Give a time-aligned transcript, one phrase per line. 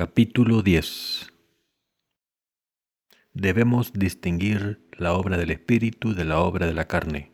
[0.00, 1.30] Capítulo 10
[3.34, 7.32] Debemos distinguir la obra del Espíritu de la obra de la carne.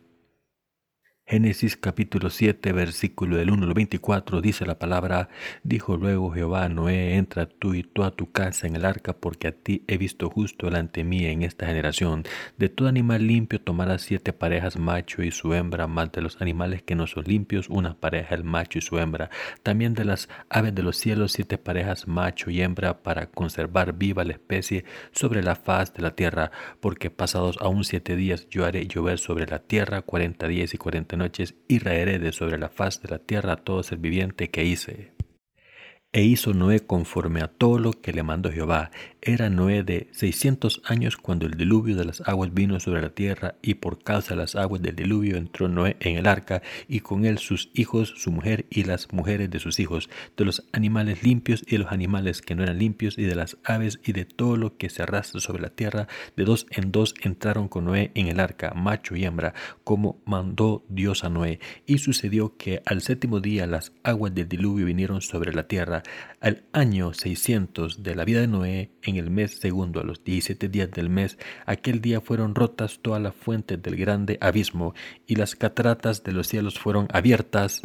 [1.29, 5.27] Génesis capítulo 7, versículo del 1 al 24 dice la palabra,
[5.61, 9.51] dijo luego Jehová Noé, entra tú y toda tu casa en el arca, porque a
[9.51, 12.23] ti he visto justo delante mí en esta generación.
[12.57, 16.81] De todo animal limpio tomarás siete parejas macho y su hembra, más de los animales
[16.83, 19.29] que no son limpios, una pareja el macho y su hembra.
[19.63, 24.23] También de las aves de los cielos siete parejas macho y hembra, para conservar viva
[24.23, 28.87] la especie sobre la faz de la tierra, porque pasados aún siete días yo haré
[28.87, 33.01] llover sobre la tierra cuarenta días y cuarenta noches y raeré de sobre la faz
[33.01, 35.16] de la tierra todo ser viviente que hice.
[36.13, 38.91] E hizo Noé conforme a todo lo que le mandó Jehová.
[39.21, 43.55] Era Noé de seiscientos años cuando el diluvio de las aguas vino sobre la tierra,
[43.61, 47.25] y por causa de las aguas del diluvio entró Noé en el arca, y con
[47.25, 51.61] él sus hijos, su mujer y las mujeres de sus hijos, de los animales limpios
[51.67, 54.55] y de los animales que no eran limpios, y de las aves y de todo
[54.55, 56.07] lo que se arrastra sobre la tierra.
[56.37, 59.53] De dos en dos entraron con Noé en el arca, macho y hembra,
[59.83, 61.59] como mandó Dios a Noé.
[61.85, 65.96] Y sucedió que al séptimo día las aguas del diluvio vinieron sobre la tierra,
[66.39, 70.69] al año 600 de la vida de Noé, en el mes segundo, a los 17
[70.69, 74.93] días del mes, aquel día fueron rotas todas las fuentes del grande abismo,
[75.25, 77.81] y las cataratas de los cielos fueron abiertas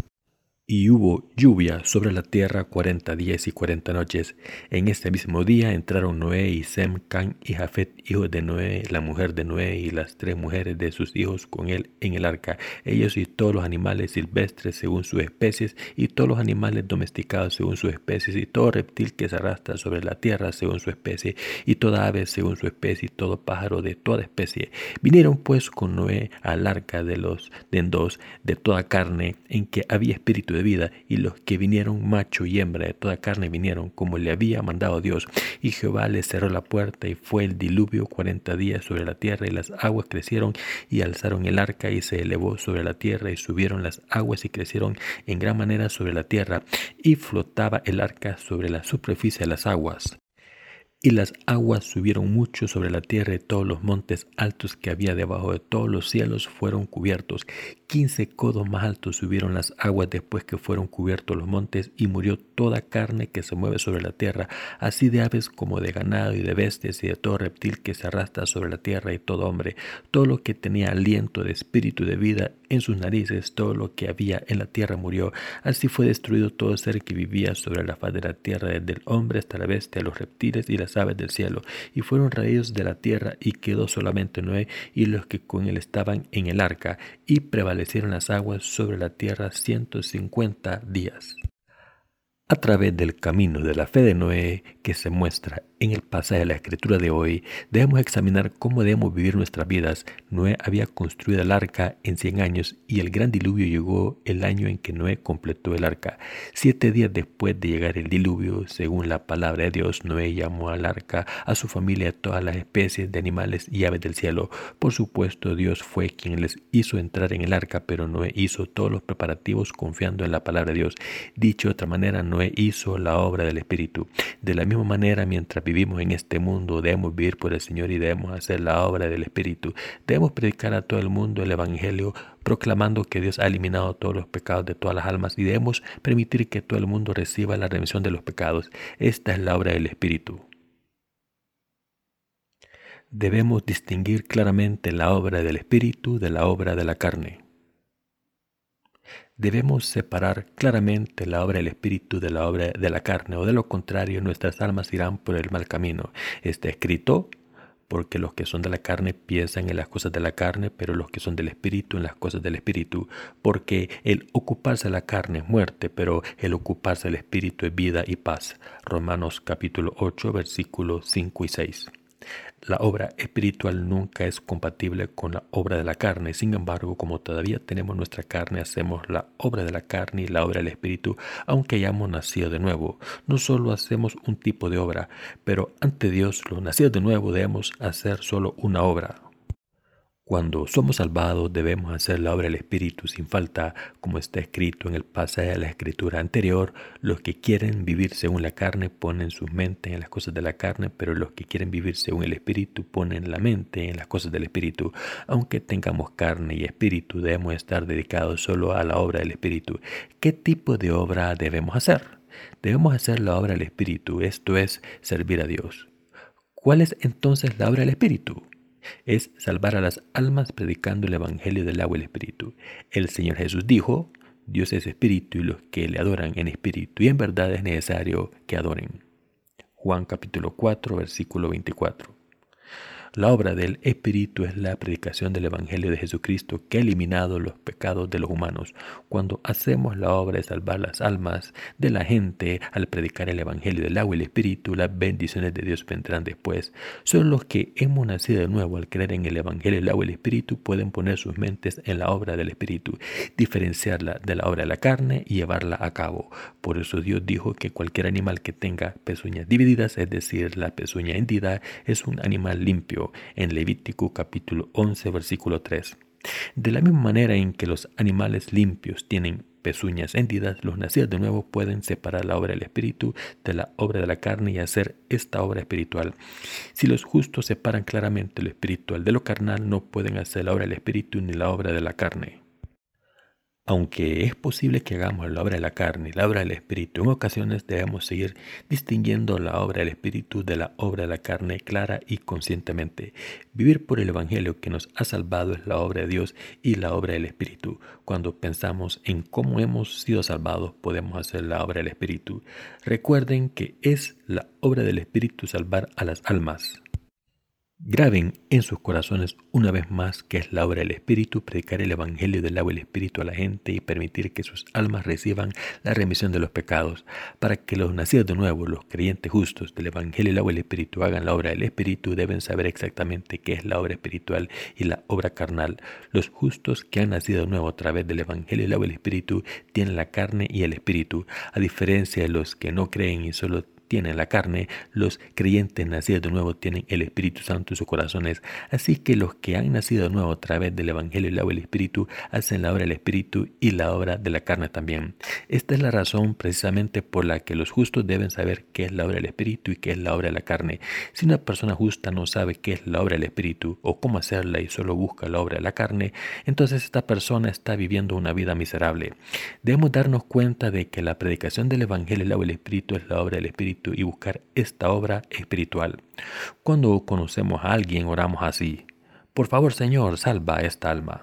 [0.66, 4.36] y hubo lluvia sobre la tierra cuarenta días y cuarenta noches.
[4.70, 9.00] En este mismo día entraron Noé y Sem, Can y Jafet, hijos de Noé, la
[9.00, 12.58] mujer de Noé y las tres mujeres de sus hijos con él en el arca,
[12.84, 17.76] ellos y todos los animales silvestres según sus especies, y todos los animales domesticados según
[17.76, 21.34] sus especies, y todo reptil que se arrastra sobre la tierra según su especie,
[21.66, 24.70] y toda ave según su especie, y todo pájaro de toda especie.
[25.02, 30.14] Vinieron pues con Noé al arca de los dendos de toda carne, en que había
[30.14, 34.18] espíritu de vida, y los que vinieron macho y hembra de toda carne vinieron, como
[34.18, 35.26] le había mandado Dios.
[35.60, 39.46] Y Jehová le cerró la puerta, y fue el diluvio cuarenta días sobre la tierra,
[39.46, 40.52] y las aguas crecieron
[40.88, 44.48] y alzaron el arca, y se elevó sobre la tierra, y subieron las aguas y
[44.48, 44.96] crecieron
[45.26, 46.62] en gran manera sobre la tierra,
[47.02, 50.21] y flotaba el arca sobre la superficie de las aguas.
[51.04, 55.16] Y las aguas subieron mucho sobre la tierra y todos los montes altos que había
[55.16, 57.44] debajo de todos los cielos fueron cubiertos.
[57.88, 62.38] Quince codos más altos subieron las aguas después que fueron cubiertos los montes y murió
[62.38, 64.48] toda carne que se mueve sobre la tierra,
[64.78, 68.06] así de aves como de ganado y de bestias y de todo reptil que se
[68.06, 69.74] arrastra sobre la tierra y todo hombre,
[70.12, 74.08] todo lo que tenía aliento de espíritu de vida en sus narices, todo lo que
[74.08, 75.32] había en la tierra murió.
[75.62, 79.02] Así fue destruido todo ser que vivía sobre la faz de la tierra, desde el
[79.04, 81.62] hombre hasta la bestia, los reptiles y las aves del cielo,
[81.94, 85.76] y fueron raídos de la tierra, y quedó solamente Noé y los que con él
[85.76, 91.36] estaban en el arca, y prevalecieron las aguas sobre la tierra ciento cincuenta días.
[92.48, 96.38] A través del camino de la fe de Noé que se muestra en el pasaje
[96.38, 100.06] de la escritura de hoy, debemos examinar cómo debemos vivir nuestras vidas.
[100.30, 104.68] Noé había construido el arca en 100 años y el gran diluvio llegó el año
[104.68, 106.18] en que Noé completó el arca.
[106.54, 110.86] Siete días después de llegar el diluvio, según la palabra de Dios, Noé llamó al
[110.86, 114.50] arca a su familia a todas las especies de animales y aves del cielo.
[114.78, 118.92] Por supuesto, Dios fue quien les hizo entrar en el arca, pero Noé hizo todos
[118.92, 120.94] los preparativos confiando en la palabra de Dios.
[121.34, 124.06] Dicho de otra manera, Noé hizo la obra del Espíritu.
[124.42, 127.98] De la misma manera, mientras vivimos en este mundo, debemos vivir por el Señor y
[127.98, 129.74] debemos hacer la obra del Espíritu.
[130.06, 134.26] Debemos predicar a todo el mundo el Evangelio, proclamando que Dios ha eliminado todos los
[134.26, 138.02] pecados de todas las almas y debemos permitir que todo el mundo reciba la remisión
[138.02, 138.70] de los pecados.
[138.98, 140.40] Esta es la obra del Espíritu.
[143.10, 147.51] Debemos distinguir claramente la obra del Espíritu de la obra de la carne.
[149.36, 153.52] Debemos separar claramente la obra del espíritu de la obra de la carne, o de
[153.52, 156.12] lo contrario nuestras almas irán por el mal camino.
[156.42, 157.30] Está escrito,
[157.88, 160.94] porque los que son de la carne piensan en las cosas de la carne, pero
[160.94, 163.08] los que son del espíritu en las cosas del espíritu,
[163.42, 168.04] porque el ocuparse de la carne es muerte, pero el ocuparse del espíritu es vida
[168.06, 168.58] y paz.
[168.84, 171.90] Romanos capítulo 8 versículos 5 y 6.
[172.64, 176.32] La obra espiritual nunca es compatible con la obra de la carne.
[176.32, 180.44] Sin embargo, como todavía tenemos nuestra carne, hacemos la obra de la carne y la
[180.44, 181.16] obra del espíritu,
[181.46, 183.00] aunque hayamos nacido de nuevo.
[183.26, 185.08] No solo hacemos un tipo de obra,
[185.42, 189.21] pero ante Dios, los nacidos de nuevo debemos hacer solo una obra.
[190.24, 194.94] Cuando somos salvados debemos hacer la obra del Espíritu sin falta, como está escrito en
[194.94, 199.46] el pasaje de la escritura anterior, los que quieren vivir según la carne ponen su
[199.48, 202.84] mente en las cosas de la carne, pero los que quieren vivir según el Espíritu
[202.84, 204.92] ponen la mente en las cosas del Espíritu.
[205.26, 209.80] Aunque tengamos carne y Espíritu, debemos estar dedicados solo a la obra del Espíritu.
[210.20, 212.20] ¿Qué tipo de obra debemos hacer?
[212.62, 215.88] Debemos hacer la obra del Espíritu, esto es, servir a Dios.
[216.54, 218.51] ¿Cuál es entonces la obra del Espíritu?
[219.04, 222.54] Es salvar a las almas predicando el Evangelio del agua y el Espíritu.
[222.90, 224.12] El Señor Jesús dijo,
[224.46, 228.30] Dios es Espíritu y los que le adoran en Espíritu y en verdad es necesario
[228.46, 229.04] que adoren.
[229.74, 232.21] Juan capítulo 4, versículo 24.
[233.14, 237.52] La obra del Espíritu es la predicación del Evangelio de Jesucristo que ha eliminado los
[237.58, 238.74] pecados de los humanos.
[239.10, 243.82] Cuando hacemos la obra de salvar las almas de la gente al predicar el Evangelio
[243.82, 246.72] del agua y el Espíritu, las bendiciones de Dios vendrán después.
[247.04, 250.08] Solo los que hemos nacido de nuevo al creer en el Evangelio del agua y
[250.08, 252.96] el Espíritu pueden poner sus mentes en la obra del Espíritu,
[253.36, 256.30] diferenciarla de la obra de la carne y llevarla a cabo.
[256.62, 261.14] Por eso Dios dijo que cualquier animal que tenga pezuñas divididas, es decir, la pezuña
[261.14, 263.01] hendida, es un animal limpio
[263.34, 265.96] en Levítico capítulo 11 versículo 3.
[266.54, 271.18] De la misma manera en que los animales limpios tienen pezuñas hendidas, los nacidos de
[271.18, 274.96] nuevo pueden separar la obra del espíritu de la obra de la carne y hacer
[275.08, 276.14] esta obra espiritual.
[276.74, 280.64] Si los justos separan claramente lo espiritual de lo carnal, no pueden hacer la obra
[280.64, 282.41] del espíritu ni la obra de la carne.
[283.72, 287.04] Aunque es posible que hagamos la obra de la carne y la obra del Espíritu,
[287.04, 288.34] en ocasiones debemos seguir
[288.68, 293.14] distinguiendo la obra del Espíritu de la obra de la carne clara y conscientemente.
[293.54, 296.92] Vivir por el Evangelio que nos ha salvado es la obra de Dios y la
[296.92, 297.80] obra del Espíritu.
[298.04, 302.42] Cuando pensamos en cómo hemos sido salvados, podemos hacer la obra del Espíritu.
[302.84, 306.81] Recuerden que es la obra del Espíritu salvar a las almas.
[307.84, 311.90] Graben en sus corazones una vez más que es la obra del Espíritu predicar el
[311.90, 315.50] Evangelio del agua y el Espíritu a la gente y permitir que sus almas reciban
[315.82, 317.04] la remisión de los pecados,
[317.40, 320.58] para que los nacidos de nuevo, los creyentes justos del Evangelio del agua y el
[320.60, 324.84] Espíritu hagan la obra del Espíritu, deben saber exactamente qué es la obra espiritual y
[324.84, 325.82] la obra carnal.
[326.12, 328.94] Los justos que han nacido de nuevo a través del Evangelio del agua y el
[328.94, 329.42] Espíritu
[329.72, 333.64] tienen la carne y el Espíritu, a diferencia de los que no creen y solo
[333.92, 338.40] tienen la carne, los creyentes nacidos de nuevo tienen el Espíritu Santo en sus corazones.
[338.70, 341.52] Así que los que han nacido de nuevo a través del Evangelio y el agua
[341.52, 345.14] del Espíritu hacen la obra del Espíritu y la obra de la carne también.
[345.50, 349.04] Esta es la razón precisamente por la que los justos deben saber qué es la
[349.04, 350.80] obra del Espíritu y qué es la obra de la carne.
[351.12, 354.62] Si una persona justa no sabe qué es la obra del Espíritu o cómo hacerla
[354.62, 356.14] y solo busca la obra de la carne,
[356.46, 359.12] entonces esta persona está viviendo una vida miserable.
[359.62, 363.06] Debemos darnos cuenta de que la predicación del Evangelio y el agua del Espíritu es
[363.06, 366.02] la obra del Espíritu y buscar esta obra espiritual.
[366.62, 368.86] Cuando conocemos a alguien oramos así,
[369.34, 371.22] por favor Señor, salva esta alma.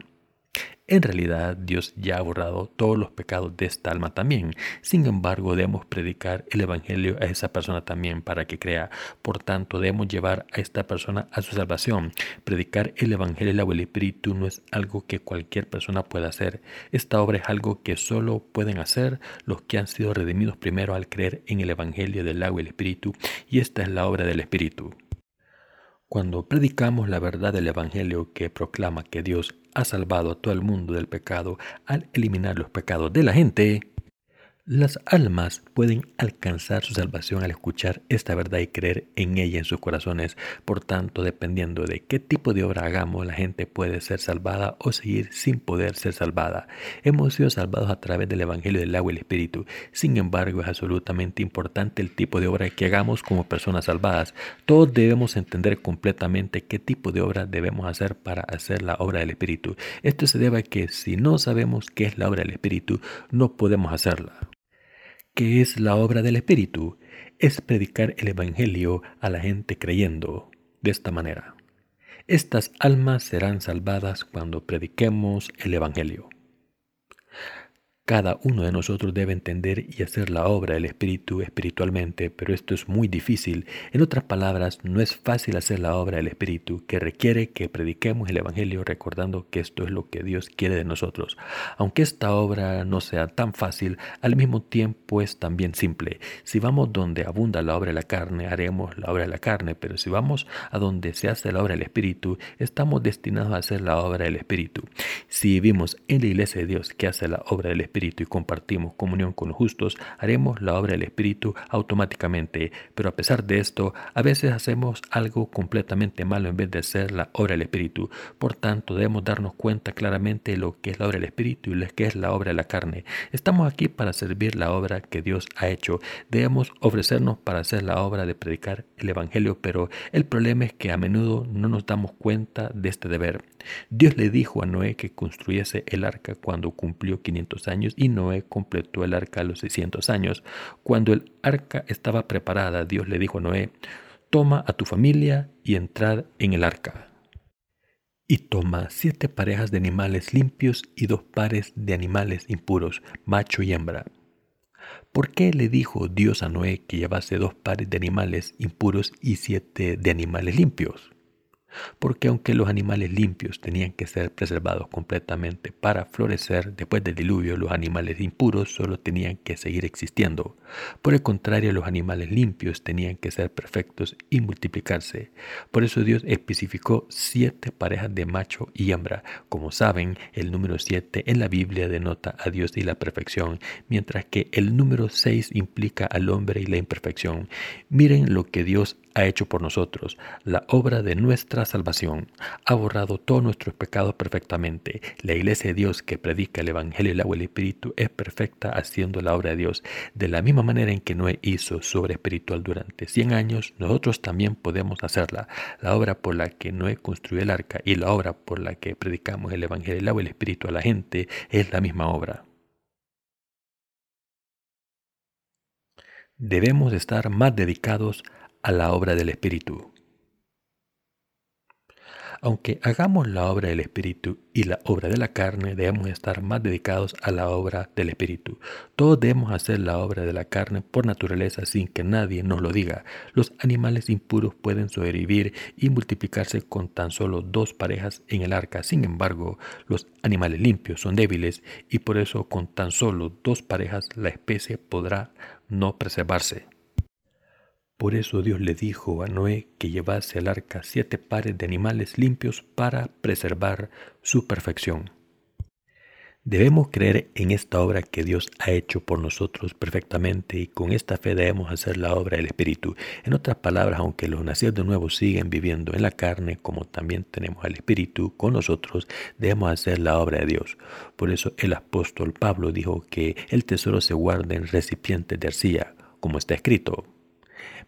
[0.92, 4.56] En realidad, Dios ya ha borrado todos los pecados de esta alma también.
[4.82, 8.90] Sin embargo, debemos predicar el Evangelio a esa persona también para que crea.
[9.22, 12.12] Por tanto, debemos llevar a esta persona a su salvación.
[12.44, 16.60] Predicar el Evangelio del agua el Espíritu no es algo que cualquier persona pueda hacer.
[16.92, 21.08] Esta obra es algo que solo pueden hacer los que han sido redimidos primero al
[21.08, 23.14] creer en el Evangelio del agua y el Espíritu.
[23.48, 24.96] Y esta es la obra del Espíritu.
[26.12, 30.62] Cuando predicamos la verdad del Evangelio que proclama que Dios ha salvado a todo el
[30.62, 33.82] mundo del pecado al eliminar los pecados de la gente,
[34.70, 39.66] las almas pueden alcanzar su salvación al escuchar esta verdad y creer en ella en
[39.66, 40.38] sus corazones.
[40.64, 44.92] Por tanto, dependiendo de qué tipo de obra hagamos, la gente puede ser salvada o
[44.92, 46.68] seguir sin poder ser salvada.
[47.04, 49.66] Hemos sido salvados a través del Evangelio del agua y el Espíritu.
[49.92, 54.36] Sin embargo, es absolutamente importante el tipo de obra que hagamos como personas salvadas.
[54.68, 59.32] Todos debemos entender completamente qué tipo de obra debemos hacer para hacer la obra del
[59.32, 59.76] Espíritu.
[60.04, 63.02] Esto se debe a que si no sabemos qué es la obra del Espíritu,
[63.32, 64.48] no podemos hacerla.
[65.34, 66.98] ¿Qué es la obra del Espíritu?
[67.38, 71.56] Es predicar el Evangelio a la gente creyendo de esta manera.
[72.28, 76.30] Estas almas serán salvadas cuando prediquemos el Evangelio.
[78.10, 82.74] Cada uno de nosotros debe entender y hacer la obra del Espíritu espiritualmente, pero esto
[82.74, 83.68] es muy difícil.
[83.92, 88.28] En otras palabras, no es fácil hacer la obra del Espíritu, que requiere que prediquemos
[88.28, 91.38] el Evangelio recordando que esto es lo que Dios quiere de nosotros.
[91.78, 96.20] Aunque esta obra no sea tan fácil, al mismo tiempo es también simple.
[96.44, 99.76] Si vamos donde abunda la obra de la carne, haremos la obra de la carne,
[99.76, 103.82] pero si vamos a donde se hace la obra del Espíritu, estamos destinados a hacer
[103.82, 104.82] la obra del Espíritu.
[105.28, 108.94] Si vivimos en la iglesia de Dios que hace la obra del Espíritu, y compartimos
[108.94, 112.72] comunión con los justos, haremos la obra del Espíritu automáticamente.
[112.96, 117.12] Pero a pesar de esto, a veces hacemos algo completamente malo en vez de hacer
[117.12, 118.10] la obra del Espíritu.
[118.38, 121.76] Por tanto, debemos darnos cuenta claramente de lo que es la obra del Espíritu y
[121.76, 123.06] lo que es la obra de la carne.
[123.32, 126.00] Estamos aquí para servir la obra que Dios ha hecho.
[126.30, 130.92] Debemos ofrecernos para hacer la obra de predicar el Evangelio, pero el problema es que
[130.92, 133.44] a menudo no nos damos cuenta de este deber.
[133.90, 138.44] Dios le dijo a Noé que construyese el arca cuando cumplió 500 años y Noé
[138.44, 140.44] completó el arca a los 600 años.
[140.84, 143.72] Cuando el arca estaba preparada, Dios le dijo a Noé,
[144.30, 147.10] toma a tu familia y entrad en el arca.
[148.28, 153.74] Y toma siete parejas de animales limpios y dos pares de animales impuros, macho y
[153.74, 154.06] hembra.
[155.12, 159.38] ¿Por qué le dijo Dios a Noé que llevase dos pares de animales impuros y
[159.38, 161.12] siete de animales limpios?
[162.00, 167.58] Porque aunque los animales limpios tenían que ser preservados completamente para florecer después del diluvio,
[167.58, 170.58] los animales impuros solo tenían que seguir existiendo.
[171.02, 175.32] Por el contrario, los animales limpios tenían que ser perfectos y multiplicarse.
[175.72, 179.24] Por eso Dios especificó siete parejas de macho y hembra.
[179.50, 184.26] Como saben, el número siete en la Biblia denota a Dios y la perfección, mientras
[184.26, 187.50] que el número seis implica al hombre y la imperfección.
[187.90, 192.32] Miren lo que Dios ha hecho por nosotros, la obra de nuestra salvación.
[192.66, 195.02] Ha borrado todos nuestros pecados perfectamente.
[195.22, 198.70] La iglesia de Dios que predica el Evangelio, el agua y el Espíritu es perfecta
[198.70, 199.84] haciendo la obra de Dios.
[200.14, 204.56] De la misma manera en que Noé hizo sobre espiritual durante 100 años, nosotros también
[204.56, 205.48] podemos hacerla.
[205.82, 208.96] La obra por la que Noé construyó el arca y la obra por la que
[208.96, 212.46] predicamos el Evangelio, el agua y el Espíritu a la gente es la misma obra.
[216.42, 219.92] Debemos estar más dedicados a la obra del Espíritu.
[222.42, 226.64] Aunque hagamos la obra del Espíritu y la obra de la carne, debemos estar más
[226.64, 228.60] dedicados a la obra del Espíritu.
[228.96, 232.72] Todos debemos hacer la obra de la carne por naturaleza sin que nadie nos lo
[232.72, 233.04] diga.
[233.34, 238.84] Los animales impuros pueden sobrevivir y multiplicarse con tan solo dos parejas en el arca.
[238.84, 244.08] Sin embargo, los animales limpios son débiles y por eso con tan solo dos parejas
[244.16, 245.34] la especie podrá
[245.68, 246.79] no preservarse.
[248.00, 252.18] Por eso Dios le dijo a Noé que llevase al arca siete pares de animales
[252.18, 253.90] limpios para preservar
[254.22, 255.12] su perfección.
[256.46, 261.18] Debemos creer en esta obra que Dios ha hecho por nosotros perfectamente y con esta
[261.18, 262.96] fe debemos hacer la obra del Espíritu.
[263.26, 267.26] En otras palabras, aunque los nacidos de nuevo siguen viviendo en la carne, como también
[267.26, 270.78] tenemos al Espíritu con nosotros, debemos hacer la obra de Dios.
[271.18, 275.96] Por eso el apóstol Pablo dijo que el tesoro se guarda en recipientes de arcilla,
[276.22, 277.04] como está escrito,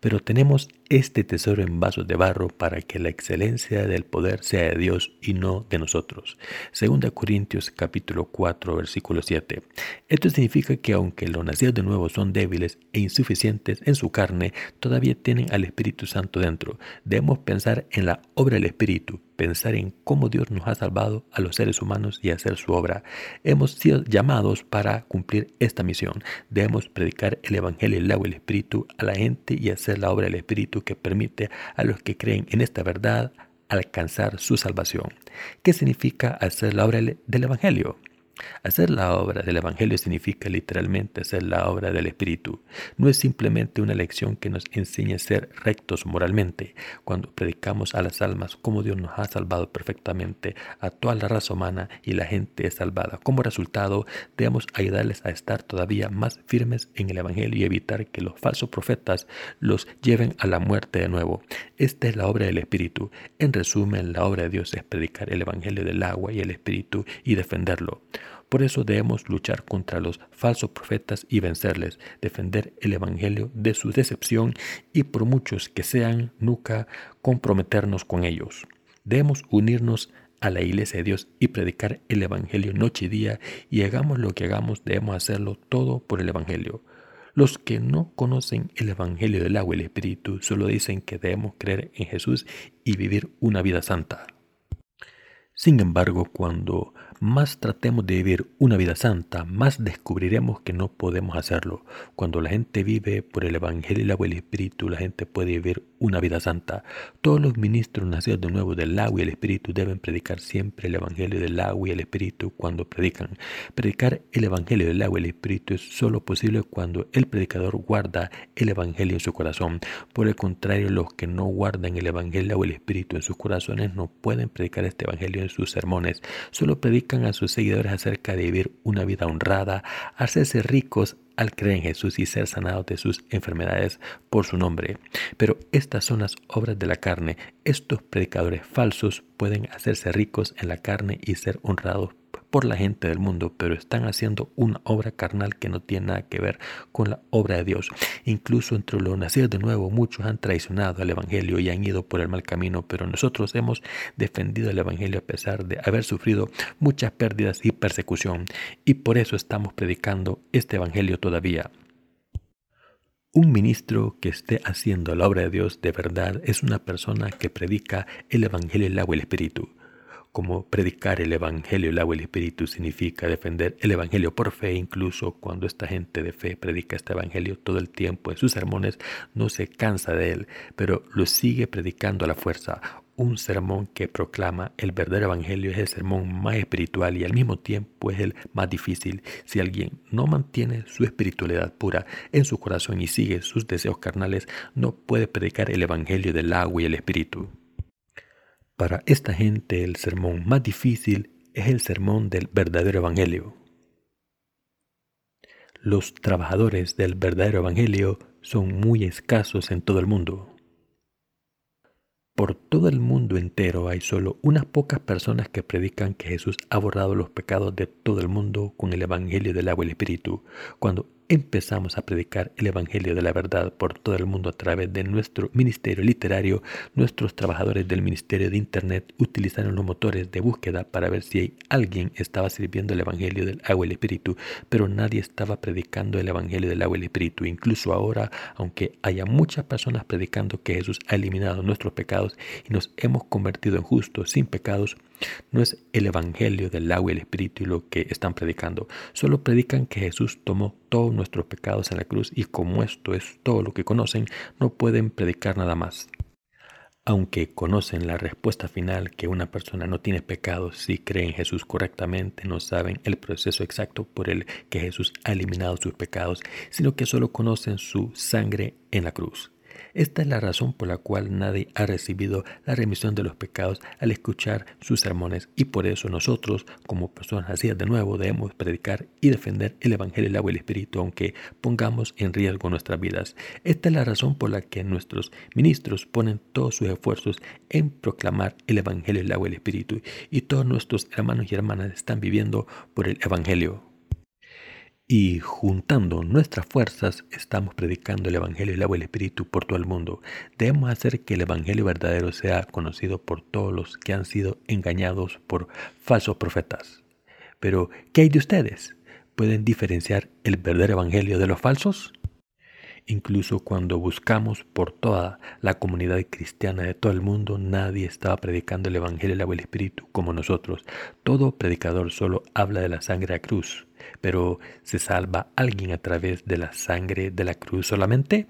[0.02, 4.72] pero tenemos este tesoro en vasos de barro para que la excelencia del poder sea
[4.72, 6.38] de Dios y no de nosotros.
[6.78, 9.62] 2 Corintios capítulo 4 versículo 7.
[10.10, 14.54] Esto significa que aunque los nacidos de nuevo son débiles e insuficientes en su carne,
[14.80, 16.80] todavía tienen al Espíritu Santo dentro.
[17.06, 21.42] Debemos pensar en la obra del Espíritu, pensar en cómo Dios nos ha salvado a
[21.42, 23.02] los seres humanos y hacer su obra.
[23.44, 26.24] Hemos sido llamados para cumplir esta misión.
[26.52, 30.12] Debemos predicar el Evangelio, el agua y el Espíritu a la gente y hacer la
[30.12, 33.34] obra del Espíritu que permite a los que creen en esta verdad
[33.68, 35.12] alcanzar su salvación.
[35.64, 37.98] ¿Qué significa hacer la obra del Evangelio?
[38.64, 42.64] Hacer la obra del Evangelio significa literalmente hacer la obra del Espíritu.
[42.98, 46.76] No es simplemente una lección que nos enseñe a ser rectos moralmente.
[47.04, 51.54] Cuando predicamos a las almas cómo Dios nos ha salvado perfectamente a toda la raza
[51.54, 53.20] humana y la gente es salvada.
[53.24, 54.06] Como resultado,
[54.38, 58.70] debemos ayudarles a estar todavía más firmes en el Evangelio y evitar que los falsos
[58.70, 59.28] profetas
[59.60, 61.42] los lleven a la muerte de nuevo.
[61.78, 63.12] Esta es la obra del Espíritu.
[63.40, 67.06] En resumen, la obra de Dios es predicar el Evangelio del agua y el Espíritu
[67.24, 68.02] y defenderlo.
[68.52, 73.92] Por eso debemos luchar contra los falsos profetas y vencerles, defender el Evangelio de su
[73.92, 74.56] decepción
[74.92, 76.86] y por muchos que sean, nunca
[77.22, 78.68] comprometernos con ellos.
[79.06, 83.40] Debemos unirnos a la iglesia de Dios y predicar el Evangelio noche y día
[83.70, 86.84] y hagamos lo que hagamos, debemos hacerlo todo por el Evangelio.
[87.34, 91.54] Los que no conocen el Evangelio del agua y el Espíritu solo dicen que debemos
[91.58, 92.46] creer en Jesús
[92.84, 94.28] y vivir una vida santa.
[95.54, 101.38] Sin embargo, cuando más tratemos de vivir una vida santa, más descubriremos que no podemos
[101.38, 101.86] hacerlo.
[102.16, 106.20] Cuando la gente vive por el Evangelio, y el Espíritu, la gente puede vivir una
[106.20, 106.84] vida santa.
[107.22, 110.96] Todos los ministros nacidos de nuevo del agua y el Espíritu deben predicar siempre el
[110.96, 113.38] Evangelio del agua y el Espíritu cuando predican.
[113.76, 118.32] Predicar el Evangelio del agua y el Espíritu es solo posible cuando el predicador guarda
[118.56, 119.80] el Evangelio en su corazón.
[120.12, 123.94] Por el contrario, los que no guardan el Evangelio y el Espíritu en sus corazones
[123.94, 126.24] no pueden predicar este Evangelio en sus sermones.
[126.50, 129.84] Solo predican a sus seguidores acerca de vivir una vida honrada,
[130.16, 134.00] hacerse ricos al creer en Jesús y ser sanados de sus enfermedades
[134.30, 134.98] por su nombre.
[135.38, 137.38] Pero estas son las obras de la carne.
[137.64, 142.12] Estos predicadores falsos pueden hacerse ricos en la carne y ser honrados
[142.52, 146.28] por la gente del mundo, pero están haciendo una obra carnal que no tiene nada
[146.28, 146.60] que ver
[146.92, 147.90] con la obra de Dios.
[148.26, 152.22] Incluso entre los nacidos de nuevo, muchos han traicionado al Evangelio y han ido por
[152.22, 153.82] el mal camino, pero nosotros hemos
[154.18, 158.46] defendido el Evangelio a pesar de haber sufrido muchas pérdidas y persecución,
[158.86, 161.72] y por eso estamos predicando este Evangelio todavía.
[163.34, 167.50] Un ministro que esté haciendo la obra de Dios de verdad es una persona que
[167.50, 169.70] predica el Evangelio, el agua y el Espíritu.
[170.32, 174.74] Como predicar el Evangelio, el agua y el Espíritu significa defender el Evangelio por fe,
[174.74, 178.98] incluso cuando esta gente de fe predica este Evangelio todo el tiempo en sus sermones,
[179.34, 180.48] no se cansa de él,
[180.78, 182.82] pero lo sigue predicando a la fuerza
[183.22, 187.60] un sermón que proclama el verdadero evangelio es el sermón más espiritual y al mismo
[187.60, 189.22] tiempo es el más difícil.
[189.46, 194.48] Si alguien no mantiene su espiritualidad pura en su corazón y sigue sus deseos carnales,
[194.74, 197.50] no puede predicar el evangelio del agua y el espíritu.
[198.82, 203.54] Para esta gente el sermón más difícil es el sermón del verdadero evangelio.
[205.84, 210.56] Los trabajadores del verdadero evangelio son muy escasos en todo el mundo.
[212.36, 216.80] Por todo el mundo entero hay solo unas pocas personas que predican que Jesús ha
[216.80, 220.44] borrado los pecados de todo el mundo con el Evangelio del agua y el Espíritu.
[220.80, 224.92] Cuando empezamos a predicar el Evangelio de la verdad por todo el mundo a través
[224.92, 226.62] de nuestro ministerio literario,
[226.94, 232.12] nuestros trabajadores del ministerio de Internet utilizaron los motores de búsqueda para ver si alguien
[232.16, 234.36] estaba sirviendo el Evangelio del agua y el Espíritu,
[234.68, 237.46] pero nadie estaba predicando el Evangelio del agua y el Espíritu.
[237.46, 242.38] Incluso ahora, aunque haya muchas personas predicando que Jesús ha eliminado nuestros pecados
[242.70, 244.98] y nos hemos convertido en justos sin pecados,
[245.52, 248.88] no es el Evangelio del agua y el Espíritu lo que están predicando.
[249.14, 253.40] Solo predican que Jesús tomó todos nuestros pecados en la cruz y como esto es
[253.44, 254.26] todo lo que conocen,
[254.60, 256.08] no pueden predicar nada más.
[257.04, 261.66] Aunque conocen la respuesta final que una persona no tiene pecados si cree en Jesús
[261.66, 266.96] correctamente, no saben el proceso exacto por el que Jesús ha eliminado sus pecados, sino
[266.96, 269.52] que solo conocen su sangre en la cruz.
[269.94, 273.82] Esta es la razón por la cual nadie ha recibido la remisión de los pecados
[274.00, 279.08] al escuchar sus sermones y por eso nosotros, como personas nacidas de nuevo, debemos predicar
[279.20, 283.36] y defender el Evangelio del agua y el Espíritu, aunque pongamos en riesgo nuestras vidas.
[283.64, 287.38] Esta es la razón por la que nuestros ministros ponen todos sus esfuerzos
[287.70, 291.94] en proclamar el Evangelio del agua y el Espíritu y todos nuestros hermanos y hermanas
[291.94, 293.91] están viviendo por el Evangelio
[295.12, 299.78] y juntando nuestras fuerzas estamos predicando el Evangelio del agua y el Espíritu por todo
[299.78, 300.22] el mundo.
[300.58, 305.42] Debemos hacer que el Evangelio verdadero sea conocido por todos los que han sido engañados
[305.48, 305.68] por
[306.00, 307.04] falsos profetas.
[307.60, 308.96] Pero, ¿qué hay de ustedes?
[309.36, 312.14] ¿Pueden diferenciar el verdadero Evangelio de los falsos?
[313.06, 318.88] Incluso cuando buscamos por toda la comunidad cristiana de todo el mundo, nadie estaba predicando
[318.88, 320.86] el Evangelio del agua y el Espíritu como nosotros.
[321.24, 323.88] Todo predicador solo habla de la sangre a cruz.
[324.20, 328.48] Pero ¿se salva alguien a través de la sangre de la cruz solamente?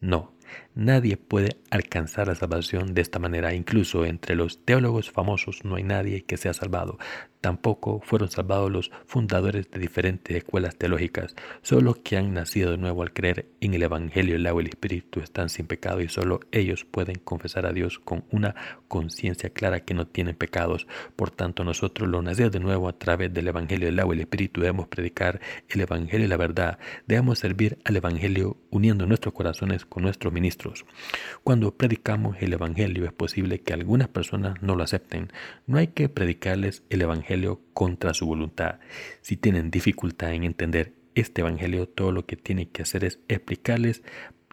[0.00, 0.34] No.
[0.76, 3.54] Nadie puede alcanzar la salvación de esta manera.
[3.54, 6.98] Incluso entre los teólogos famosos no hay nadie que sea salvado.
[7.40, 11.36] Tampoco fueron salvados los fundadores de diferentes escuelas teológicas.
[11.62, 14.64] Solo los que han nacido de nuevo al creer en el Evangelio, el agua y
[14.64, 18.56] el Espíritu están sin pecado y solo ellos pueden confesar a Dios con una
[18.88, 20.88] conciencia clara que no tienen pecados.
[21.14, 24.22] Por tanto, nosotros los nacidos de nuevo a través del Evangelio, el agua y el
[24.22, 26.78] Espíritu debemos predicar el Evangelio y la verdad.
[27.06, 30.63] Debemos servir al Evangelio uniendo nuestros corazones con nuestros ministros.
[31.42, 35.32] Cuando predicamos el Evangelio es posible que algunas personas no lo acepten.
[35.66, 38.78] No hay que predicarles el Evangelio contra su voluntad.
[39.20, 44.02] Si tienen dificultad en entender este Evangelio, todo lo que tienen que hacer es explicarles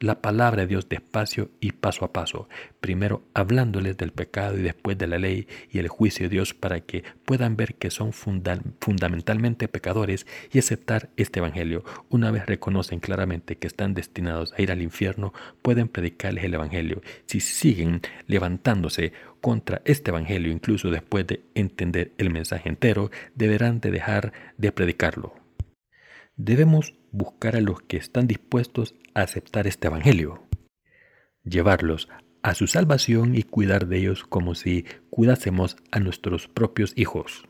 [0.02, 4.98] la palabra de Dios despacio y paso a paso, primero hablándoles del pecado y después
[4.98, 9.68] de la ley y el juicio de Dios para que puedan ver que son fundamentalmente
[9.68, 11.84] pecadores y aceptar este Evangelio.
[12.10, 17.02] Una vez reconocen claramente que están destinados a ir al infierno, pueden predicarles el Evangelio.
[17.28, 23.92] Si siguen levantándose contra este Evangelio, incluso después de entender el mensaje entero, deberán de
[23.92, 25.36] dejar de predicarlo.
[26.38, 30.44] Debemos buscar a los que están dispuestos a aceptar este Evangelio,
[31.44, 32.10] llevarlos
[32.44, 37.48] a su salvación y cuidar de ellos como si cuidásemos a nuestros propios hijos.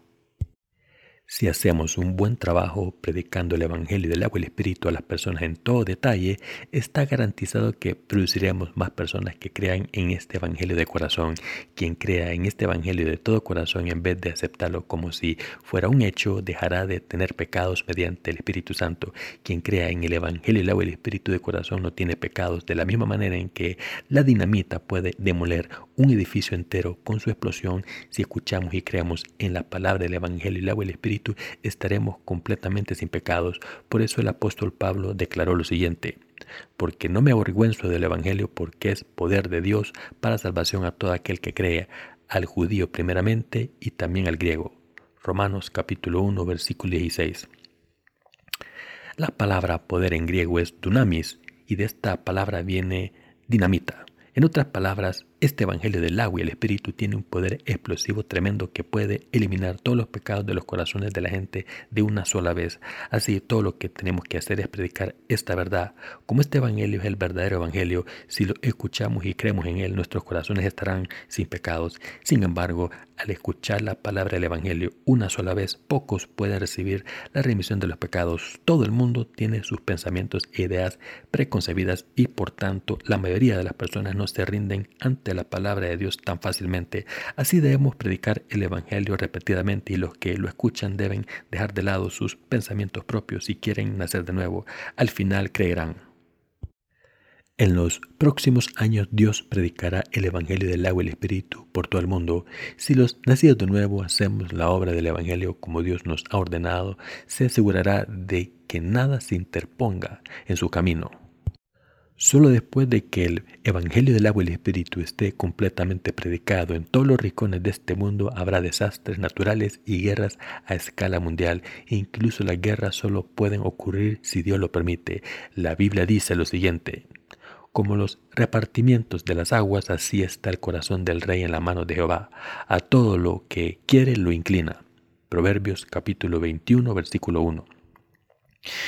[1.34, 5.02] Si hacemos un buen trabajo predicando el Evangelio del agua y el Espíritu a las
[5.02, 6.41] personas en todo detalle,
[6.74, 11.36] está garantizado que produciremos más personas que crean en este Evangelio de corazón.
[11.74, 15.88] Quien crea en este Evangelio de todo corazón en vez de aceptarlo como si fuera
[15.88, 19.13] un hecho, dejará de tener pecados mediante el Espíritu Santo.
[19.41, 22.65] Quien crea en el Evangelio del agua y el Espíritu de corazón no tiene pecados
[22.65, 23.78] de la misma manera en que
[24.10, 29.54] la dinamita puede demoler un edificio entero con su explosión si escuchamos y creamos en
[29.54, 31.21] la palabra del Evangelio del agua y el Espíritu
[31.64, 33.60] Estaremos completamente sin pecados.
[33.90, 36.20] Por eso el apóstol Pablo declaró lo siguiente,
[36.78, 41.14] porque no me avergüenzo del Evangelio porque es poder de Dios para salvación a todo
[41.14, 41.88] aquel que cree,
[42.28, 44.74] al judío primeramente y también al griego.
[45.22, 47.48] Romanos capítulo 1 versículo 16.
[49.18, 53.14] La palabra poder en griego es dunamis y de esta palabra viene
[53.48, 54.06] dinamita.
[54.34, 58.72] En otras palabras, este Evangelio del agua y el Espíritu tiene un poder explosivo tremendo
[58.72, 62.54] que puede eliminar todos los pecados de los corazones de la gente de una sola
[62.54, 62.80] vez.
[63.10, 65.96] Así, todo lo que tenemos que hacer es predicar esta verdad.
[66.28, 70.24] Como este Evangelio es el verdadero Evangelio, si lo escuchamos y creemos en él, nuestros
[70.24, 72.00] corazones estarán sin pecados.
[72.24, 77.42] Sin embargo, al escuchar la palabra del Evangelio una sola vez, pocos pueden recibir la
[77.42, 78.60] remisión de los pecados.
[78.64, 81.00] Todo el mundo tiene sus pensamientos e ideas
[81.32, 85.88] preconcebidas y por tanto la mayoría de las personas no se rinden ante la palabra
[85.88, 87.06] de Dios tan fácilmente.
[87.36, 92.10] Así debemos predicar el Evangelio repetidamente y los que lo escuchan deben dejar de lado
[92.10, 94.65] sus pensamientos propios si quieren nacer de nuevo.
[94.96, 96.12] Al final creerán.
[97.62, 102.02] En los próximos años Dios predicará el Evangelio del agua y el Espíritu por todo
[102.02, 102.46] el mundo.
[102.76, 106.98] Si los nacidos de nuevo hacemos la obra del Evangelio como Dios nos ha ordenado,
[107.28, 111.21] se asegurará de que nada se interponga en su camino.
[112.24, 116.84] Solo después de que el Evangelio del agua y el Espíritu esté completamente predicado en
[116.84, 121.64] todos los rincones de este mundo, habrá desastres naturales y guerras a escala mundial.
[121.88, 125.24] incluso las guerras solo pueden ocurrir si Dios lo permite.
[125.56, 127.08] La Biblia dice lo siguiente.
[127.72, 131.86] Como los repartimientos de las aguas, así está el corazón del rey en la mano
[131.86, 132.30] de Jehová.
[132.68, 134.84] A todo lo que quiere lo inclina.
[135.28, 137.81] Proverbios capítulo 21, versículo 1.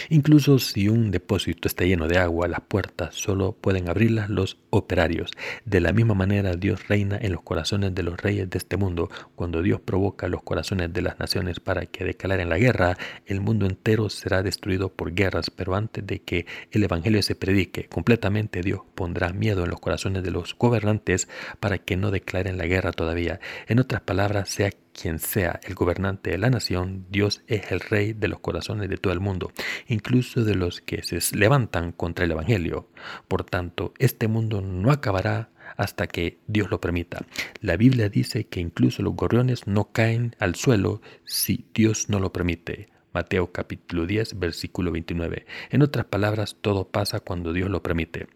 [0.10, 5.32] Incluso si un depósito está lleno de agua, las puertas solo pueden abrirlas los operarios.
[5.66, 9.10] De la misma manera, Dios reina en los corazones de los reyes de este mundo.
[9.36, 13.66] Cuando Dios provoca los corazones de las naciones para que declaren la guerra, el mundo
[13.66, 15.50] entero será destruido por guerras.
[15.50, 20.24] Pero antes de que el Evangelio se predique completamente, Dios pondrá miedo en los corazones
[20.24, 21.28] de los gobernantes
[21.60, 23.40] para que no declaren la guerra todavía.
[23.68, 28.14] En otras palabras, sea quien sea el gobernante de la nación, Dios es el rey
[28.14, 29.52] de los corazones de todo el mundo,
[29.88, 32.88] incluso de los que se levantan contra el Evangelio.
[33.28, 37.26] Por tanto, este mundo no acabará hasta que Dios lo permita.
[37.62, 42.32] La Biblia dice que incluso los gorriones no caen al suelo si Dios no lo
[42.32, 42.90] permite.
[43.14, 45.46] Mateo capítulo 10, versículo 29.
[45.70, 48.28] En otras palabras, todo pasa cuando Dios lo permite.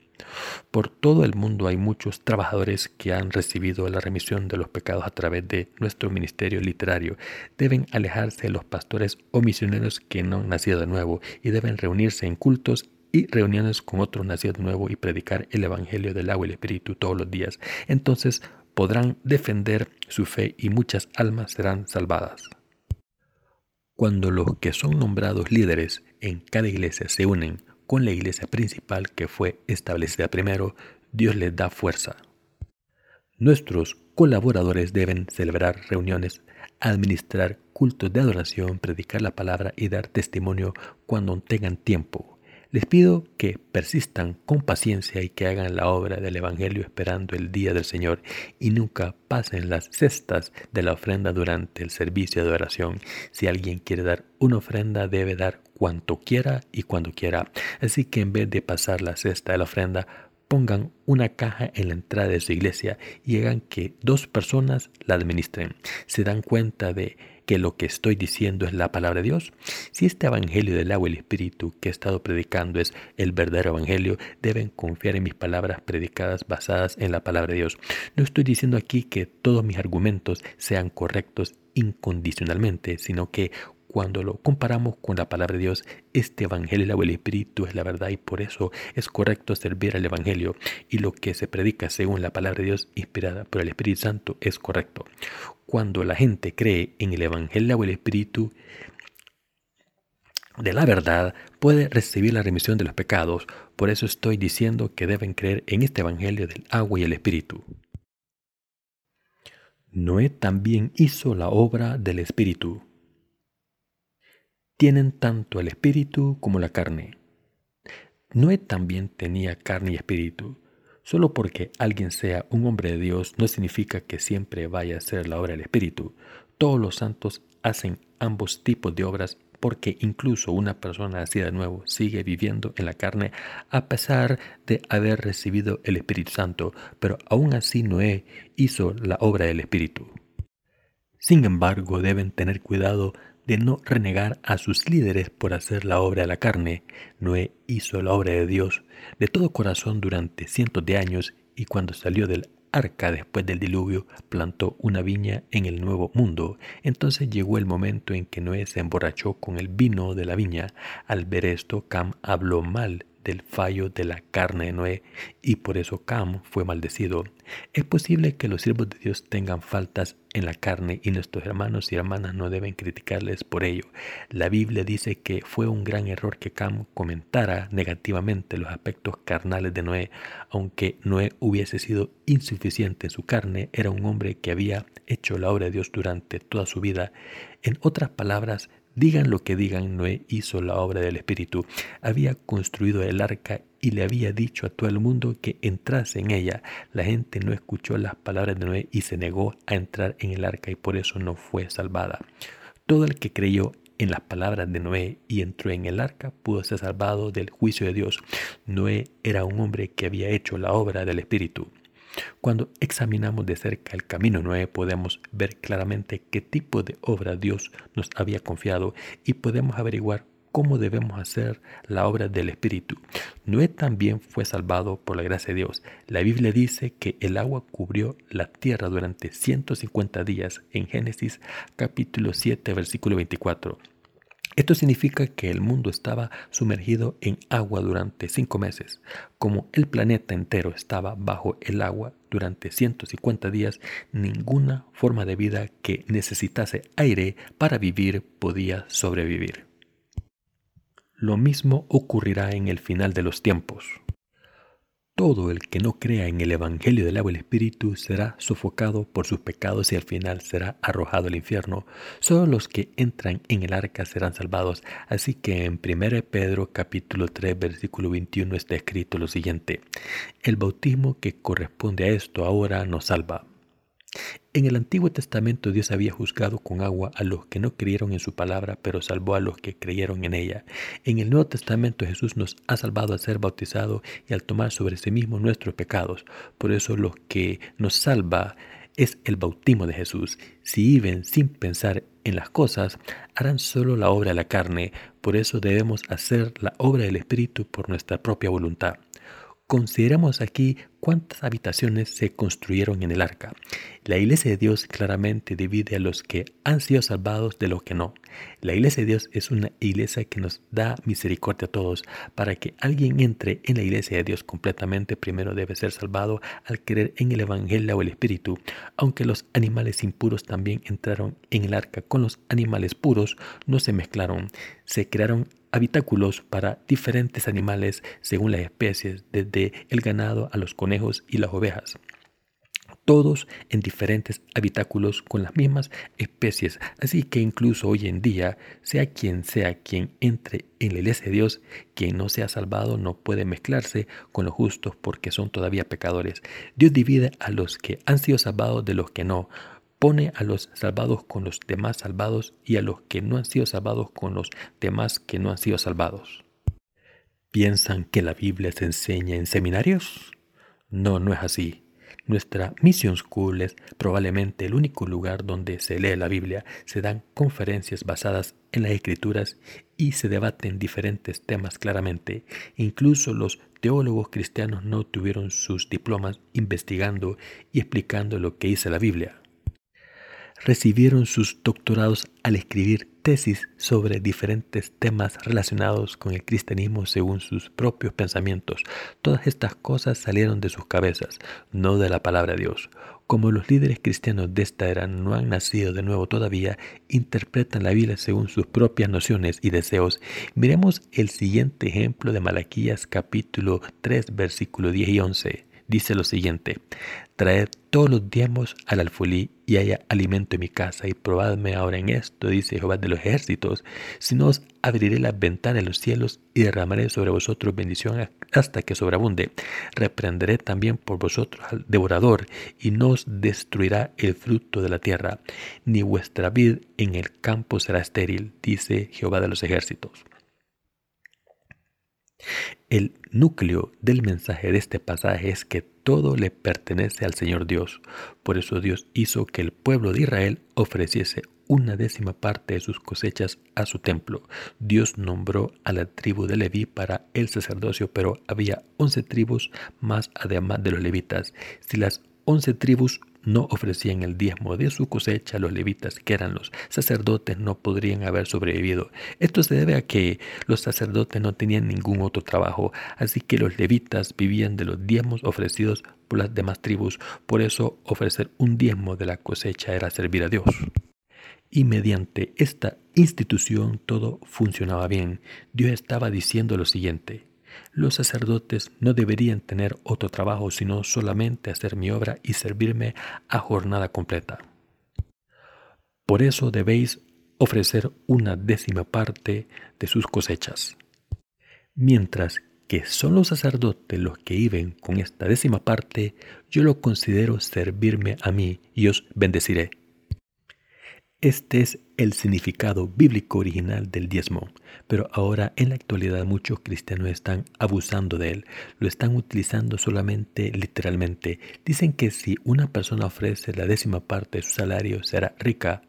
[0.71, 5.05] Por todo el mundo hay muchos trabajadores que han recibido la remisión de los pecados
[5.05, 7.17] a través de nuestro ministerio literario.
[7.57, 11.77] Deben alejarse de los pastores o misioneros que no han nacido de nuevo y deben
[11.77, 16.29] reunirse en cultos y reuniones con otros nacidos de nuevo y predicar el Evangelio del
[16.29, 17.59] agua y el Espíritu todos los días.
[17.87, 18.41] Entonces
[18.73, 22.43] podrán defender su fe y muchas almas serán salvadas.
[23.95, 29.09] Cuando los que son nombrados líderes en cada iglesia se unen con la iglesia principal
[29.09, 30.75] que fue establecida primero,
[31.11, 32.17] Dios les da fuerza.
[33.39, 36.41] Nuestros colaboradores deben celebrar reuniones,
[36.79, 40.73] administrar cultos de adoración, predicar la palabra y dar testimonio
[41.05, 42.36] cuando tengan tiempo.
[42.77, 47.51] Les pido que persistan con paciencia y que hagan la obra del Evangelio esperando el
[47.51, 48.21] día del Señor
[48.59, 52.99] y nunca pasen las cestas de la ofrenda durante el servicio de oración.
[53.31, 57.51] Si alguien quiere dar una ofrenda, debe dar cuanto quiera y cuando quiera.
[57.81, 60.05] Así que en vez de pasar la cesta de la ofrenda,
[60.47, 65.15] pongan una caja en la entrada de su iglesia y hagan que dos personas la
[65.15, 65.77] administren.
[66.05, 69.53] Se dan cuenta de que lo que estoy diciendo es la palabra de Dios?
[69.91, 73.71] Si este Evangelio del agua y el Espíritu que he estado predicando es el verdadero
[73.71, 77.79] Evangelio, deben confiar en mis palabras predicadas basadas en la palabra de Dios.
[78.15, 83.51] No estoy diciendo aquí que todos mis argumentos sean correctos incondicionalmente, sino que
[83.87, 87.83] cuando lo comparamos con la palabra de Dios, este Evangelio o el Espíritu es la
[87.83, 90.55] verdad y por eso es correcto servir al Evangelio
[90.89, 94.37] y lo que se predica según la palabra de Dios inspirada por el Espíritu Santo
[94.41, 95.05] es correcto.
[95.65, 98.53] Cuando la gente cree en el Evangelio o el Espíritu,
[100.57, 103.47] de la verdad puede recibir la remisión de los pecados.
[103.75, 107.63] Por eso estoy diciendo que deben creer en este Evangelio del agua y el Espíritu.
[109.91, 112.86] Noé también hizo la obra del Espíritu
[114.77, 117.17] tienen tanto el espíritu como la carne.
[118.31, 120.59] Noé también tenía carne y espíritu.
[121.01, 125.27] Solo porque alguien sea un hombre de Dios no significa que siempre vaya a hacer
[125.27, 126.15] la obra del espíritu.
[126.57, 131.81] Todos los santos hacen ambos tipos de obras porque incluso una persona nacida de nuevo
[131.87, 133.31] sigue viviendo en la carne
[133.69, 134.37] a pesar
[134.67, 140.11] de haber recibido el Espíritu Santo, pero aún así Noé hizo la obra del Espíritu.
[141.17, 143.13] Sin embargo, deben tener cuidado
[143.47, 146.83] de no renegar a sus líderes por hacer la obra de la carne,
[147.19, 148.83] Noé hizo la obra de Dios
[149.19, 154.05] de todo corazón durante cientos de años y cuando salió del arca después del diluvio
[154.29, 156.57] plantó una viña en el nuevo mundo.
[156.83, 160.67] Entonces llegó el momento en que Noé se emborrachó con el vino de la viña.
[161.07, 165.03] Al ver esto, Cam habló mal del fallo de la carne de Noé
[165.41, 167.25] y por eso Cam fue maldecido.
[167.73, 171.91] Es posible que los siervos de Dios tengan faltas en la carne y nuestros hermanos
[171.91, 173.85] y hermanas no deben criticarles por ello.
[174.29, 179.73] La Biblia dice que fue un gran error que Cam comentara negativamente los aspectos carnales
[179.73, 180.11] de Noé.
[180.49, 185.49] Aunque Noé hubiese sido insuficiente en su carne, era un hombre que había hecho la
[185.49, 187.11] obra de Dios durante toda su vida.
[187.63, 191.67] En otras palabras, Digan lo que digan, Noé hizo la obra del Espíritu.
[192.01, 196.31] Había construido el arca y le había dicho a todo el mundo que entrase en
[196.31, 196.63] ella.
[196.93, 200.43] La gente no escuchó las palabras de Noé y se negó a entrar en el
[200.43, 202.25] arca y por eso no fue salvada.
[202.87, 206.63] Todo el que creyó en las palabras de Noé y entró en el arca pudo
[206.63, 208.17] ser salvado del juicio de Dios.
[208.65, 211.67] Noé era un hombre que había hecho la obra del Espíritu.
[212.41, 217.71] Cuando examinamos de cerca el camino Noé podemos ver claramente qué tipo de obra Dios
[217.95, 222.95] nos había confiado y podemos averiguar cómo debemos hacer la obra del Espíritu.
[223.45, 225.83] Noé también fue salvado por la gracia de Dios.
[226.07, 231.41] La Biblia dice que el agua cubrió la tierra durante 150 días en Génesis
[231.75, 233.77] capítulo 7 versículo 24.
[234.57, 238.99] Esto significa que el mundo estaba sumergido en agua durante cinco meses.
[239.37, 243.79] Como el planeta entero estaba bajo el agua durante 150 días,
[244.11, 249.67] ninguna forma de vida que necesitase aire para vivir podía sobrevivir.
[251.13, 253.85] Lo mismo ocurrirá en el final de los tiempos.
[255.17, 259.03] Todo el que no crea en el Evangelio del agua y el Espíritu será sofocado
[259.03, 261.87] por sus pecados y al final será arrojado al infierno.
[262.19, 264.83] Solo los que entran en el arca serán salvados.
[265.07, 269.81] Así que en 1 Pedro capítulo 3 versículo 21 está escrito lo siguiente.
[270.43, 273.43] El bautismo que corresponde a esto ahora nos salva
[274.53, 278.19] en el Antiguo Testamento Dios había juzgado con agua a los que no creyeron en
[278.19, 280.65] su palabra, pero salvó a los que creyeron en ella.
[281.03, 284.97] En el Nuevo Testamento Jesús nos ha salvado al ser bautizado y al tomar sobre
[284.97, 286.25] sí mismo nuestros pecados.
[286.57, 288.55] Por eso lo que nos salva
[288.95, 290.39] es el bautismo de Jesús.
[290.63, 292.97] Si viven sin pensar en las cosas,
[293.35, 294.91] harán solo la obra de la carne.
[295.21, 298.95] Por eso debemos hacer la obra del Espíritu por nuestra propia voluntad.
[299.67, 303.53] Consideramos aquí cuántas habitaciones se construyeron en el arca.
[304.03, 307.93] La iglesia de Dios claramente divide a los que han sido salvados de los que
[307.93, 308.13] no.
[308.59, 312.03] La iglesia de Dios es una iglesia que nos da misericordia a todos.
[312.35, 316.81] Para que alguien entre en la iglesia de Dios completamente, primero debe ser salvado al
[316.81, 318.59] creer en el Evangelio o el Espíritu.
[318.97, 323.93] Aunque los animales impuros también entraron en el arca con los animales puros, no se
[323.93, 324.49] mezclaron.
[324.83, 331.23] Se crearon habitáculos para diferentes animales según las especies, desde el ganado a los conejos
[331.27, 331.97] y las ovejas
[333.07, 336.77] todos en diferentes habitáculos con las mismas especies.
[336.99, 341.31] Así que incluso hoy en día, sea quien sea quien entre en la iglesia de
[341.31, 341.61] Dios,
[341.95, 346.43] quien no sea salvado no puede mezclarse con los justos porque son todavía pecadores.
[346.75, 349.47] Dios divide a los que han sido salvados de los que no
[349.99, 353.65] pone a los salvados con los demás salvados y a los que no han sido
[353.65, 356.43] salvados con los demás que no han sido salvados.
[357.51, 360.31] ¿Piensan que la Biblia se enseña en seminarios?
[360.89, 361.83] No, no es así.
[362.25, 367.23] Nuestra Mission School es probablemente el único lugar donde se lee la Biblia, se dan
[367.33, 369.57] conferencias basadas en las escrituras
[369.95, 372.45] y se debaten diferentes temas claramente.
[372.75, 377.37] Incluso los teólogos cristianos no tuvieron sus diplomas investigando
[377.71, 379.41] y explicando lo que dice la Biblia
[380.63, 387.69] recibieron sus doctorados al escribir tesis sobre diferentes temas relacionados con el cristianismo según sus
[387.69, 388.83] propios pensamientos.
[389.21, 391.37] Todas estas cosas salieron de sus cabezas,
[391.71, 392.89] no de la palabra de Dios.
[393.27, 396.77] Como los líderes cristianos de esta era no han nacido de nuevo todavía,
[397.09, 400.21] interpretan la Biblia según sus propias nociones y deseos.
[400.55, 406.77] Miremos el siguiente ejemplo de Malaquías capítulo 3 versículo 10 y 11 dice lo siguiente,
[407.35, 411.97] traed todos los diezmos al alfolí y haya alimento en mi casa y probadme ahora
[411.97, 413.83] en esto, dice Jehová de los ejércitos,
[414.19, 418.81] si no os abriré las ventanas de los cielos y derramaré sobre vosotros bendición hasta
[418.81, 419.51] que sobreabunde.
[419.93, 422.45] Reprenderé también por vosotros al devorador
[422.79, 425.39] y no os destruirá el fruto de la tierra,
[425.85, 430.25] ni vuestra vid en el campo será estéril, dice Jehová de los ejércitos.
[432.89, 438.01] El núcleo del mensaje de este pasaje es que todo le pertenece al Señor Dios.
[438.43, 442.99] Por eso Dios hizo que el pueblo de Israel ofreciese una décima parte de sus
[442.99, 444.47] cosechas a su templo.
[444.79, 449.69] Dios nombró a la tribu de Leví para el sacerdocio, pero había once tribus
[449.99, 451.53] más además de los levitas.
[451.81, 456.53] Si las once tribus no ofrecían el diezmo de su cosecha, los levitas, que eran
[456.53, 459.09] los sacerdotes, no podrían haber sobrevivido.
[459.39, 463.79] Esto se debe a que los sacerdotes no tenían ningún otro trabajo, así que los
[463.79, 467.19] levitas vivían de los diezmos ofrecidos por las demás tribus.
[467.45, 470.65] Por eso ofrecer un diezmo de la cosecha era servir a Dios.
[471.69, 475.39] Y mediante esta institución todo funcionaba bien.
[475.71, 477.47] Dios estaba diciendo lo siguiente.
[477.91, 483.15] Los sacerdotes no deberían tener otro trabajo sino solamente hacer mi obra y servirme
[483.47, 484.59] a jornada completa.
[486.25, 487.21] Por eso debéis
[487.57, 489.67] ofrecer una décima parte
[489.99, 490.97] de sus cosechas.
[491.95, 496.35] Mientras que son los sacerdotes los que viven con esta décima parte,
[496.69, 499.89] yo lo considero servirme a mí y os bendeciré.
[501.39, 504.69] Este es el significado bíblico original del diezmo,
[505.05, 508.65] pero ahora en la actualidad muchos cristianos están abusando de él,
[508.97, 511.59] lo están utilizando solamente literalmente.
[511.85, 516.01] Dicen que si una persona ofrece la décima parte de su salario será rica.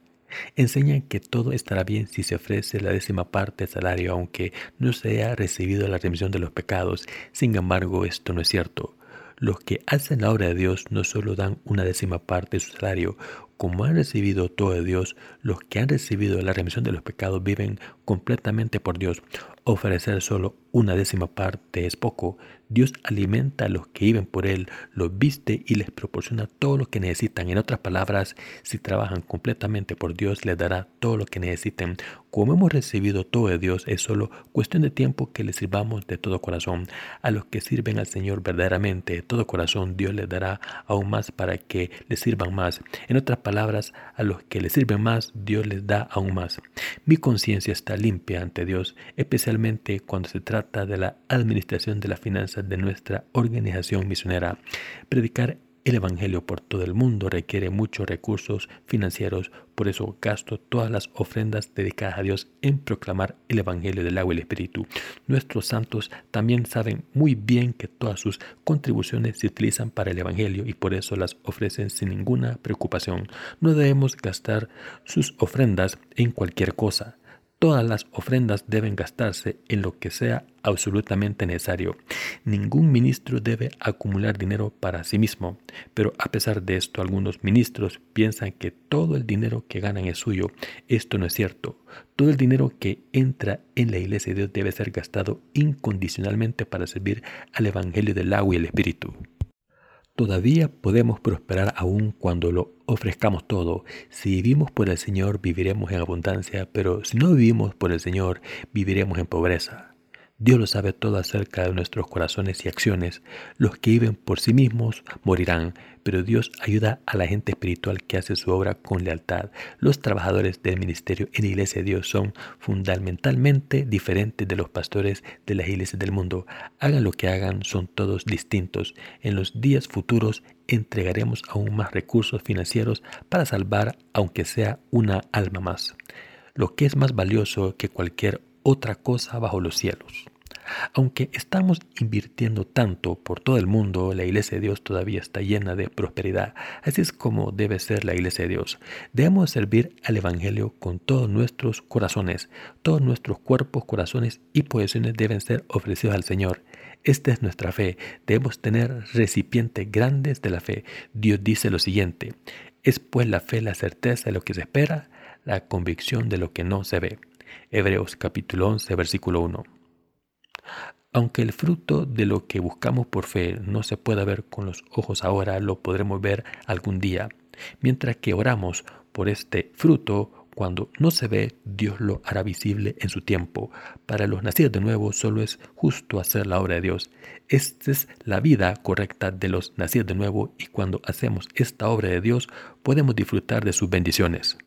[0.56, 4.94] Enseñan que todo estará bien si se ofrece la décima parte del salario aunque no
[4.94, 7.06] se haya recibido la remisión de los pecados.
[7.32, 8.94] Sin embargo, esto no es cierto.
[9.40, 12.72] Los que hacen la obra de Dios no solo dan una décima parte de su
[12.72, 13.16] salario,
[13.58, 17.42] como han recibido todo de Dios, los que han recibido la remisión de los pecados
[17.42, 19.20] viven completamente por Dios.
[19.70, 22.38] Ofrecer solo una décima parte es poco.
[22.70, 26.86] Dios alimenta a los que viven por Él, los viste y les proporciona todo lo
[26.86, 27.48] que necesitan.
[27.48, 31.96] En otras palabras, si trabajan completamente por Dios, les dará todo lo que necesiten.
[32.30, 36.18] Como hemos recibido todo de Dios, es solo cuestión de tiempo que le sirvamos de
[36.18, 36.86] todo corazón.
[37.22, 41.32] A los que sirven al Señor verdaderamente de todo corazón, Dios les dará aún más
[41.32, 42.82] para que le sirvan más.
[43.08, 46.60] En otras palabras, a los que le sirven más, Dios les da aún más.
[47.06, 48.94] Mi conciencia está limpia ante Dios,
[50.06, 54.58] cuando se trata de la administración de las finanzas de nuestra organización misionera.
[55.08, 60.90] Predicar el Evangelio por todo el mundo requiere muchos recursos financieros, por eso gasto todas
[60.90, 64.86] las ofrendas dedicadas a Dios en proclamar el Evangelio del agua y el Espíritu.
[65.26, 70.64] Nuestros santos también saben muy bien que todas sus contribuciones se utilizan para el Evangelio
[70.66, 73.28] y por eso las ofrecen sin ninguna preocupación.
[73.60, 74.68] No debemos gastar
[75.04, 77.16] sus ofrendas en cualquier cosa.
[77.60, 81.96] Todas las ofrendas deben gastarse en lo que sea absolutamente necesario.
[82.44, 85.58] Ningún ministro debe acumular dinero para sí mismo,
[85.92, 90.18] pero a pesar de esto algunos ministros piensan que todo el dinero que ganan es
[90.18, 90.52] suyo.
[90.86, 91.80] Esto no es cierto.
[92.14, 96.86] Todo el dinero que entra en la iglesia de Dios debe ser gastado incondicionalmente para
[96.86, 99.14] servir al Evangelio del agua y el Espíritu.
[100.18, 103.84] Todavía podemos prosperar aún cuando lo ofrezcamos todo.
[104.10, 108.40] Si vivimos por el Señor, viviremos en abundancia, pero si no vivimos por el Señor,
[108.72, 109.87] viviremos en pobreza.
[110.40, 113.22] Dios lo sabe todo acerca de nuestros corazones y acciones.
[113.56, 115.74] Los que viven por sí mismos morirán,
[116.04, 119.50] pero Dios ayuda a la gente espiritual que hace su obra con lealtad.
[119.80, 125.24] Los trabajadores del ministerio en la iglesia de Dios son fundamentalmente diferentes de los pastores
[125.44, 126.46] de las iglesias del mundo.
[126.78, 128.94] Hagan lo que hagan, son todos distintos.
[129.22, 135.58] En los días futuros entregaremos aún más recursos financieros para salvar, aunque sea una alma
[135.58, 135.96] más.
[136.54, 140.27] Lo que es más valioso que cualquier otra cosa bajo los cielos.
[140.94, 145.76] Aunque estamos invirtiendo tanto por todo el mundo, la iglesia de Dios todavía está llena
[145.76, 146.54] de prosperidad.
[146.82, 148.78] Así es como debe ser la iglesia de Dios.
[149.12, 152.48] Debemos servir al Evangelio con todos nuestros corazones.
[152.82, 156.62] Todos nuestros cuerpos, corazones y posesiones deben ser ofrecidos al Señor.
[157.04, 157.96] Esta es nuestra fe.
[158.26, 160.84] Debemos tener recipientes grandes de la fe.
[161.14, 162.34] Dios dice lo siguiente.
[162.82, 165.08] Es pues la fe la certeza de lo que se espera,
[165.44, 167.18] la convicción de lo que no se ve.
[167.70, 169.77] Hebreos capítulo 11, versículo 1.
[171.12, 174.84] Aunque el fruto de lo que buscamos por fe no se pueda ver con los
[174.90, 177.28] ojos ahora, lo podremos ver algún día.
[177.80, 183.10] Mientras que oramos por este fruto, cuando no se ve, Dios lo hará visible en
[183.10, 183.70] su tiempo.
[184.06, 187.10] Para los nacidos de nuevo solo es justo hacer la obra de Dios.
[187.48, 192.08] Esta es la vida correcta de los nacidos de nuevo y cuando hacemos esta obra
[192.08, 192.48] de Dios
[192.82, 194.58] podemos disfrutar de sus bendiciones.